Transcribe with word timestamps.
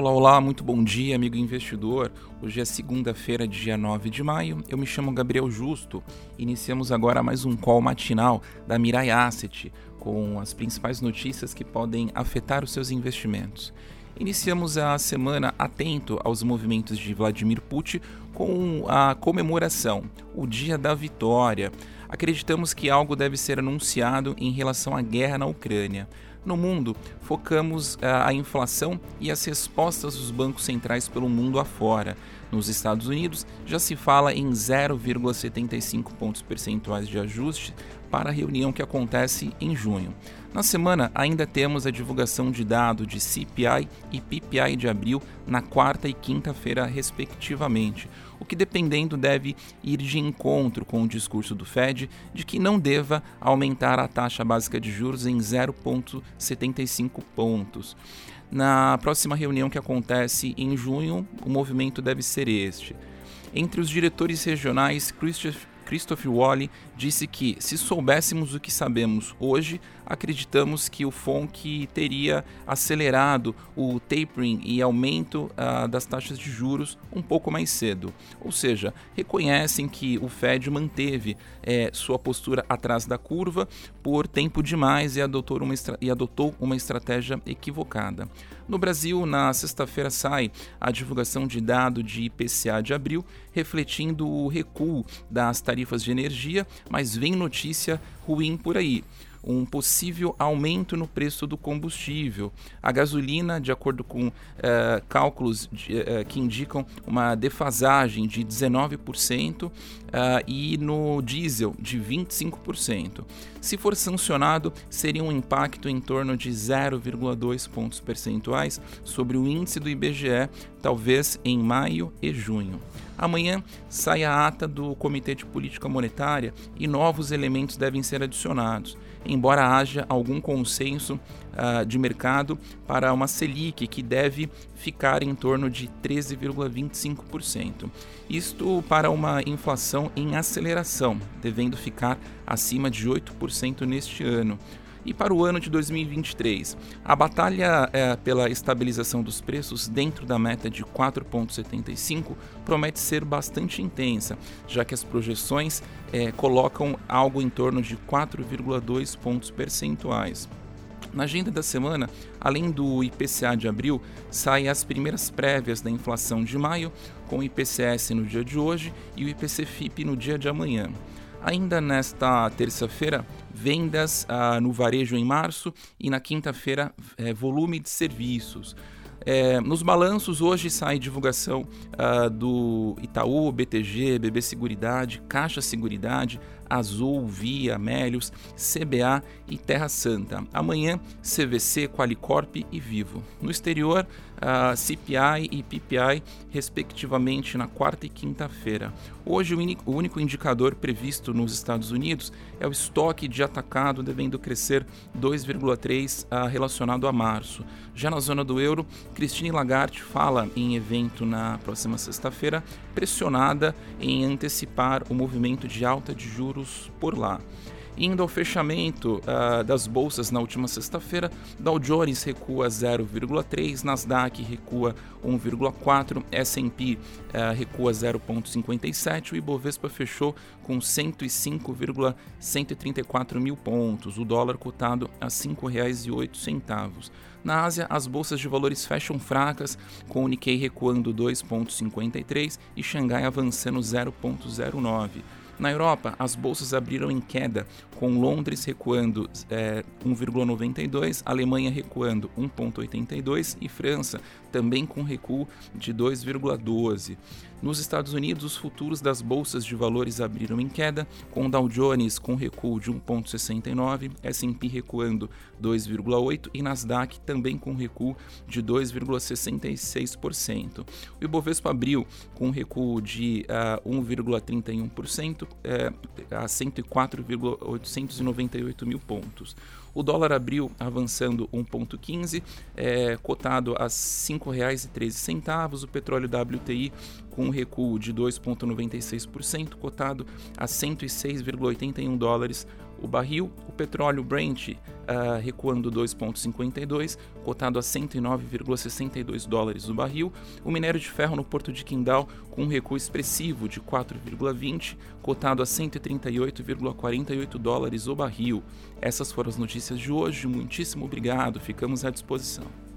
Olá, 0.00 0.12
olá, 0.12 0.40
muito 0.40 0.64
bom 0.64 0.82
dia, 0.82 1.14
amigo 1.14 1.36
investidor. 1.36 2.10
Hoje 2.40 2.58
é 2.58 2.64
segunda-feira, 2.64 3.46
dia 3.46 3.76
9 3.76 4.08
de 4.08 4.22
maio. 4.22 4.64
Eu 4.66 4.78
me 4.78 4.86
chamo 4.86 5.12
Gabriel 5.12 5.50
Justo. 5.50 6.02
Iniciamos 6.38 6.90
agora 6.90 7.22
mais 7.22 7.44
um 7.44 7.54
call 7.54 7.82
matinal 7.82 8.40
da 8.66 8.78
Mirai 8.78 9.10
Asset 9.10 9.70
com 9.98 10.40
as 10.40 10.54
principais 10.54 11.02
notícias 11.02 11.52
que 11.52 11.62
podem 11.62 12.10
afetar 12.14 12.64
os 12.64 12.72
seus 12.72 12.90
investimentos. 12.90 13.74
Iniciamos 14.18 14.78
a 14.78 14.96
semana 14.96 15.54
atento 15.58 16.18
aos 16.24 16.42
movimentos 16.42 16.98
de 16.98 17.12
Vladimir 17.12 17.60
Putin 17.60 18.00
com 18.32 18.86
a 18.88 19.14
comemoração, 19.14 20.04
o 20.34 20.46
Dia 20.46 20.78
da 20.78 20.94
Vitória. 20.94 21.70
Acreditamos 22.08 22.72
que 22.72 22.88
algo 22.88 23.14
deve 23.14 23.36
ser 23.36 23.58
anunciado 23.58 24.34
em 24.38 24.50
relação 24.50 24.96
à 24.96 25.02
guerra 25.02 25.36
na 25.36 25.46
Ucrânia. 25.46 26.08
No 26.44 26.56
mundo, 26.56 26.96
focamos 27.20 27.98
ah, 28.00 28.26
a 28.26 28.32
inflação 28.32 28.98
e 29.20 29.30
as 29.30 29.44
respostas 29.44 30.14
dos 30.16 30.30
bancos 30.30 30.64
centrais 30.64 31.08
pelo 31.08 31.28
mundo 31.28 31.60
afora. 31.60 32.16
Nos 32.50 32.68
Estados 32.68 33.06
Unidos, 33.06 33.46
já 33.64 33.78
se 33.78 33.94
fala 33.94 34.34
em 34.34 34.50
0,75 34.50 36.12
pontos 36.14 36.42
percentuais 36.42 37.08
de 37.08 37.18
ajuste 37.18 37.74
para 38.10 38.30
a 38.30 38.32
reunião 38.32 38.72
que 38.72 38.82
acontece 38.82 39.52
em 39.60 39.76
junho. 39.76 40.14
Na 40.52 40.64
semana, 40.64 41.12
ainda 41.14 41.46
temos 41.46 41.86
a 41.86 41.92
divulgação 41.92 42.50
de 42.50 42.64
dados 42.64 43.06
de 43.06 43.20
CPI 43.20 43.88
e 44.10 44.20
PPI 44.20 44.74
de 44.74 44.88
abril 44.88 45.22
na 45.46 45.62
quarta 45.62 46.08
e 46.08 46.12
quinta-feira, 46.12 46.84
respectivamente, 46.86 48.10
o 48.40 48.44
que, 48.44 48.56
dependendo, 48.56 49.16
deve 49.16 49.54
ir 49.84 49.98
de 49.98 50.18
encontro 50.18 50.84
com 50.84 51.04
o 51.04 51.08
discurso 51.08 51.54
do 51.54 51.64
Fed 51.64 52.10
de 52.34 52.44
que 52.44 52.58
não 52.58 52.80
deva 52.80 53.22
aumentar 53.40 54.00
a 54.00 54.08
taxa 54.08 54.44
básica 54.44 54.80
de 54.80 54.90
juros 54.90 55.24
em 55.24 55.38
0,75 55.38 57.22
pontos. 57.36 57.96
Na 58.50 58.98
próxima 58.98 59.36
reunião 59.36 59.70
que 59.70 59.78
acontece 59.78 60.54
em 60.58 60.76
junho, 60.76 61.26
o 61.46 61.48
movimento 61.48 62.02
deve 62.02 62.22
ser 62.22 62.48
este. 62.48 62.96
Entre 63.54 63.80
os 63.80 63.88
diretores 63.88 64.42
regionais, 64.42 65.14
Christopher 65.86 66.32
Wally 66.32 66.70
disse 66.96 67.26
que, 67.26 67.56
se 67.60 67.78
soubéssemos 67.78 68.54
o 68.54 68.60
que 68.60 68.72
sabemos 68.72 69.34
hoje, 69.38 69.80
acreditamos 70.10 70.88
que 70.88 71.06
o 71.06 71.10
FONC 71.12 71.88
teria 71.94 72.44
acelerado 72.66 73.54
o 73.76 74.00
tapering 74.00 74.60
e 74.64 74.82
aumento 74.82 75.48
uh, 75.52 75.86
das 75.86 76.04
taxas 76.04 76.36
de 76.36 76.50
juros 76.50 76.98
um 77.12 77.22
pouco 77.22 77.48
mais 77.48 77.70
cedo. 77.70 78.12
Ou 78.40 78.50
seja, 78.50 78.92
reconhecem 79.14 79.88
que 79.88 80.18
o 80.18 80.28
Fed 80.28 80.68
manteve 80.68 81.36
eh, 81.62 81.90
sua 81.92 82.18
postura 82.18 82.64
atrás 82.68 83.06
da 83.06 83.16
curva 83.16 83.68
por 84.02 84.26
tempo 84.26 84.62
demais 84.62 85.16
e 85.16 85.22
adotou 85.22 85.58
uma, 85.62 85.74
e 86.00 86.10
adotou 86.10 86.54
uma 86.60 86.74
estratégia 86.74 87.40
equivocada. 87.46 88.28
No 88.68 88.78
Brasil, 88.78 89.24
na 89.26 89.52
sexta-feira 89.52 90.10
sai 90.10 90.50
a 90.80 90.90
divulgação 90.90 91.46
de 91.46 91.60
dado 91.60 92.02
de 92.02 92.22
IPCA 92.22 92.82
de 92.82 92.94
abril, 92.94 93.24
refletindo 93.52 94.28
o 94.28 94.48
recuo 94.48 95.04
das 95.30 95.60
tarifas 95.60 96.02
de 96.02 96.10
energia, 96.10 96.66
mas 96.88 97.16
vem 97.16 97.32
notícia 97.32 98.00
ruim 98.26 98.56
por 98.56 98.76
aí 98.76 99.04
um 99.42 99.64
possível 99.64 100.34
aumento 100.38 100.96
no 100.96 101.06
preço 101.06 101.46
do 101.46 101.56
combustível. 101.56 102.52
A 102.82 102.92
gasolina, 102.92 103.60
de 103.60 103.72
acordo 103.72 104.04
com 104.04 104.28
uh, 104.28 104.32
cálculos 105.08 105.68
de, 105.72 106.00
uh, 106.00 106.24
que 106.28 106.38
indicam 106.38 106.86
uma 107.06 107.34
defasagem 107.34 108.26
de 108.26 108.44
19% 108.44 109.64
uh, 109.64 109.72
eh, 110.12 110.44
e 110.46 110.76
no 110.78 111.22
diesel 111.22 111.74
de 111.78 111.98
25%. 111.98 113.24
Se 113.60 113.76
for 113.76 113.94
sancionado, 113.94 114.72
seria 114.88 115.22
um 115.22 115.30
impacto 115.30 115.88
em 115.88 116.00
torno 116.00 116.36
de 116.36 116.50
0,2 116.50 117.68
pontos 117.68 118.00
percentuais 118.00 118.80
sobre 119.04 119.36
o 119.36 119.46
índice 119.46 119.78
do 119.78 119.88
IBGE, 119.88 120.48
talvez 120.80 121.38
em 121.44 121.58
maio 121.58 122.12
e 122.22 122.32
junho. 122.32 122.80
Amanhã 123.16 123.62
sai 123.88 124.24
a 124.24 124.46
ata 124.46 124.66
do 124.66 124.94
Comitê 124.94 125.34
de 125.34 125.44
Política 125.44 125.88
Monetária 125.88 126.54
e 126.78 126.86
novos 126.86 127.32
elementos 127.32 127.76
devem 127.76 128.02
ser 128.02 128.22
adicionados 128.22 128.96
embora 129.24 129.76
haja 129.76 130.06
algum 130.08 130.40
consenso 130.40 131.14
uh, 131.14 131.84
de 131.84 131.98
mercado 131.98 132.58
para 132.86 133.12
uma 133.12 133.26
Selic 133.26 133.86
que 133.86 134.02
deve 134.02 134.48
ficar 134.74 135.22
em 135.22 135.34
torno 135.34 135.68
de 135.68 135.88
13,25%. 136.02 137.90
Isto 138.28 138.82
para 138.88 139.10
uma 139.10 139.42
inflação 139.44 140.10
em 140.16 140.36
aceleração, 140.36 141.20
devendo 141.42 141.76
ficar 141.76 142.18
acima 142.46 142.90
de 142.90 143.08
8% 143.08 143.82
neste 143.82 144.24
ano. 144.24 144.58
E 145.04 145.14
para 145.14 145.32
o 145.32 145.44
ano 145.44 145.58
de 145.58 145.70
2023, 145.70 146.76
a 147.04 147.16
batalha 147.16 147.88
é, 147.92 148.16
pela 148.16 148.50
estabilização 148.50 149.22
dos 149.22 149.40
preços 149.40 149.88
dentro 149.88 150.26
da 150.26 150.38
meta 150.38 150.68
de 150.68 150.84
4,75 150.84 152.36
promete 152.64 152.98
ser 152.98 153.24
bastante 153.24 153.80
intensa, 153.80 154.36
já 154.68 154.84
que 154.84 154.92
as 154.92 155.02
projeções 155.02 155.82
é, 156.12 156.30
colocam 156.32 156.98
algo 157.08 157.40
em 157.40 157.48
torno 157.48 157.80
de 157.80 157.96
4,2 157.96 159.16
pontos 159.16 159.50
percentuais. 159.50 160.48
Na 161.12 161.24
agenda 161.24 161.50
da 161.50 161.62
semana, 161.62 162.08
além 162.40 162.70
do 162.70 163.02
IPCA 163.02 163.56
de 163.56 163.66
abril, 163.66 164.00
saem 164.30 164.68
as 164.68 164.84
primeiras 164.84 165.28
prévias 165.28 165.80
da 165.80 165.90
inflação 165.90 166.44
de 166.44 166.56
maio, 166.56 166.92
com 167.26 167.38
o 167.38 167.42
IPCS 167.42 168.10
no 168.10 168.24
dia 168.24 168.44
de 168.44 168.58
hoje 168.58 168.92
e 169.16 169.24
o 169.24 169.28
IPC-FIP 169.28 170.04
no 170.04 170.16
dia 170.16 170.38
de 170.38 170.48
amanhã. 170.48 170.88
Ainda 171.42 171.80
nesta 171.80 172.50
terça-feira, 172.50 173.26
vendas 173.52 174.26
ah, 174.28 174.60
no 174.60 174.72
varejo 174.72 175.16
em 175.16 175.24
março 175.24 175.72
e 175.98 176.10
na 176.10 176.20
quinta-feira, 176.20 176.92
eh, 177.16 177.32
volume 177.32 177.78
de 177.78 177.88
serviços. 177.88 178.76
É, 179.24 179.60
nos 179.60 179.82
balanços, 179.82 180.40
hoje 180.40 180.70
sai 180.70 180.98
divulgação 180.98 181.66
uh, 181.92 182.30
do 182.30 182.96
Itaú, 183.02 183.52
BTG, 183.52 184.18
BB 184.18 184.40
Seguridade, 184.40 185.22
Caixa 185.28 185.60
Seguridade, 185.60 186.40
Azul, 186.70 187.26
Via, 187.26 187.76
Melios, 187.76 188.32
CBA 188.54 189.22
e 189.48 189.58
Terra 189.58 189.88
Santa. 189.88 190.46
Amanhã, 190.52 191.00
CVC, 191.20 191.88
Qualicorp 191.88 192.64
e 192.70 192.80
Vivo. 192.80 193.22
No 193.42 193.50
exterior, 193.50 194.06
uh, 194.40 194.76
CPI 194.76 195.48
e 195.50 195.62
PPI, 195.62 196.22
respectivamente, 196.50 197.58
na 197.58 197.66
quarta 197.66 198.06
e 198.06 198.08
quinta-feira. 198.08 198.92
Hoje, 199.24 199.54
o, 199.54 199.92
único 199.92 200.18
indicador 200.18 200.74
previsto 200.74 201.34
nos 201.34 201.52
Estados 201.52 201.90
Unidos 201.90 202.32
é 202.58 202.66
o 202.66 202.72
estoque 202.72 203.28
de 203.28 203.42
atacado, 203.42 204.02
devendo 204.02 204.38
crescer 204.38 204.86
2,3% 205.18 206.24
uh, 206.24 206.48
relacionado 206.48 207.06
a 207.06 207.12
março. 207.12 207.64
Já 207.94 208.10
na 208.10 208.18
zona 208.20 208.42
do 208.42 208.60
euro, 208.60 208.86
Christine 209.14 209.50
Lagarde 209.50 210.02
fala 210.02 210.48
em 210.56 210.74
evento 210.74 211.26
na 211.26 211.58
próxima 211.58 211.98
sexta-feira, 211.98 212.64
pressionada 213.00 213.74
em 213.98 214.26
antecipar 214.26 215.04
o 215.08 215.14
movimento 215.14 215.66
de 215.66 215.86
alta 215.86 216.14
de 216.14 216.28
juros 216.28 216.92
por 217.00 217.16
lá. 217.16 217.40
Indo 217.96 218.22
ao 218.22 218.28
fechamento 218.28 219.20
uh, 219.20 219.64
das 219.64 219.86
bolsas 219.86 220.30
na 220.30 220.38
última 220.40 220.68
sexta-feira, 220.68 221.30
Dow 221.58 221.78
Jones 221.78 222.22
recua 222.22 222.68
0,3, 222.68 223.82
Nasdaq 223.84 224.42
recua 224.42 224.94
1,4, 225.24 226.22
S&P 226.32 226.96
uh, 226.96 226.98
recua 227.54 227.92
0,57, 227.92 229.32
o 229.32 229.36
Ibovespa 229.36 229.88
fechou 229.88 230.34
com 230.62 230.78
105,134 230.80 233.40
mil 233.40 233.56
pontos, 233.56 234.18
o 234.18 234.24
dólar 234.24 234.56
cotado 234.56 235.10
a 235.20 235.26
R$ 235.26 235.30
5,08. 235.30 237.10
Na 237.42 237.64
Ásia, 237.64 237.86
as 237.88 238.06
bolsas 238.06 238.38
de 238.38 238.46
valores 238.48 238.86
fecham 238.86 239.18
fracas, 239.18 239.78
com 240.08 240.24
o 240.24 240.28
Nikkei 240.28 240.56
recuando 240.56 241.12
2,53 241.12 242.58
e 242.76 242.82
Xangai 242.82 243.24
avançando 243.24 243.80
0,09. 243.80 245.22
Na 245.60 245.70
Europa, 245.70 246.14
as 246.18 246.34
bolsas 246.34 246.72
abriram 246.72 247.10
em 247.10 247.20
queda, 247.20 247.66
com 247.96 248.18
Londres 248.18 248.64
recuando 248.64 249.28
é, 249.50 249.84
1,92, 250.02 251.20
Alemanha 251.22 251.70
recuando 251.70 252.30
1,82 252.38 253.58
e 253.60 253.68
França 253.68 254.22
também 254.50 254.86
com 254.86 255.02
recuo 255.02 255.46
de 255.74 255.92
2,12. 255.92 257.18
Nos 257.62 257.78
Estados 257.78 258.14
Unidos, 258.14 258.42
os 258.42 258.56
futuros 258.56 259.02
das 259.02 259.20
bolsas 259.20 259.66
de 259.66 259.74
valores 259.74 260.18
abriram 260.18 260.58
em 260.58 260.68
queda, 260.68 261.06
com 261.30 261.50
Dow 261.50 261.68
Jones 261.68 262.18
com 262.18 262.34
recuo 262.34 262.80
de 262.80 262.90
1,69, 262.90 264.12
S&P 264.22 264.66
recuando 264.66 265.28
2,8 265.62 266.48
e 266.54 266.62
Nasdaq 266.62 267.20
também 267.20 267.58
com 267.58 267.74
recuo 267.74 268.16
de 268.48 268.62
2,66%. 268.62 270.86
O 271.20 271.24
Ibovespa 271.24 271.70
abriu 271.70 272.06
com 272.34 272.48
recuo 272.48 273.02
de 273.02 273.42
uh, 273.42 273.52
ah, 273.52 273.78
1,31% 273.86 275.49
uh, 275.64 275.94
a 276.34 276.48
104,898 276.48 278.86
mil 278.86 278.98
pontos. 278.98 279.54
O 279.92 280.02
dólar 280.02 280.32
abriu 280.32 280.70
avançando 280.78 281.48
1,15, 281.48 282.42
é, 282.76 283.16
cotado 283.16 283.74
a 283.76 283.84
R$ 283.84 283.88
5,13. 283.88 285.84
O 285.84 285.88
petróleo 285.88 286.28
WTI 286.28 286.92
com 287.30 287.46
um 287.46 287.50
recuo 287.50 287.98
de 287.98 288.14
2,96%, 288.14 289.74
cotado 289.74 290.24
a 290.56 290.66
106,81 290.66 292.16
dólares 292.16 292.68
o 293.00 293.08
barril, 293.08 293.50
o 293.68 293.72
petróleo 293.72 294.22
Brent 294.22 294.68
uh, 294.68 295.40
recuando 295.42 295.90
2,52, 295.90 297.18
cotado 297.44 297.78
a 297.78 297.82
109,62 297.82 299.48
dólares 299.48 299.88
o 299.88 299.94
barril, 299.94 300.32
o 300.64 300.70
minério 300.70 301.00
de 301.00 301.10
ferro 301.10 301.36
no 301.36 301.44
porto 301.44 301.72
de 301.72 301.84
Qingdao 301.84 302.28
com 302.50 302.64
um 302.64 302.68
recuo 302.68 302.96
expressivo 302.96 303.68
de 303.68 303.80
4,20, 303.80 304.96
cotado 305.22 305.62
a 305.62 305.66
138,48 305.66 307.58
dólares 307.58 308.06
o 308.06 308.14
barril. 308.14 308.62
Essas 309.00 309.32
foram 309.32 309.50
as 309.50 309.56
notícias 309.56 309.98
de 309.98 310.12
hoje, 310.12 310.46
muitíssimo 310.46 311.04
obrigado, 311.04 311.60
ficamos 311.60 312.04
à 312.04 312.10
disposição. 312.10 312.89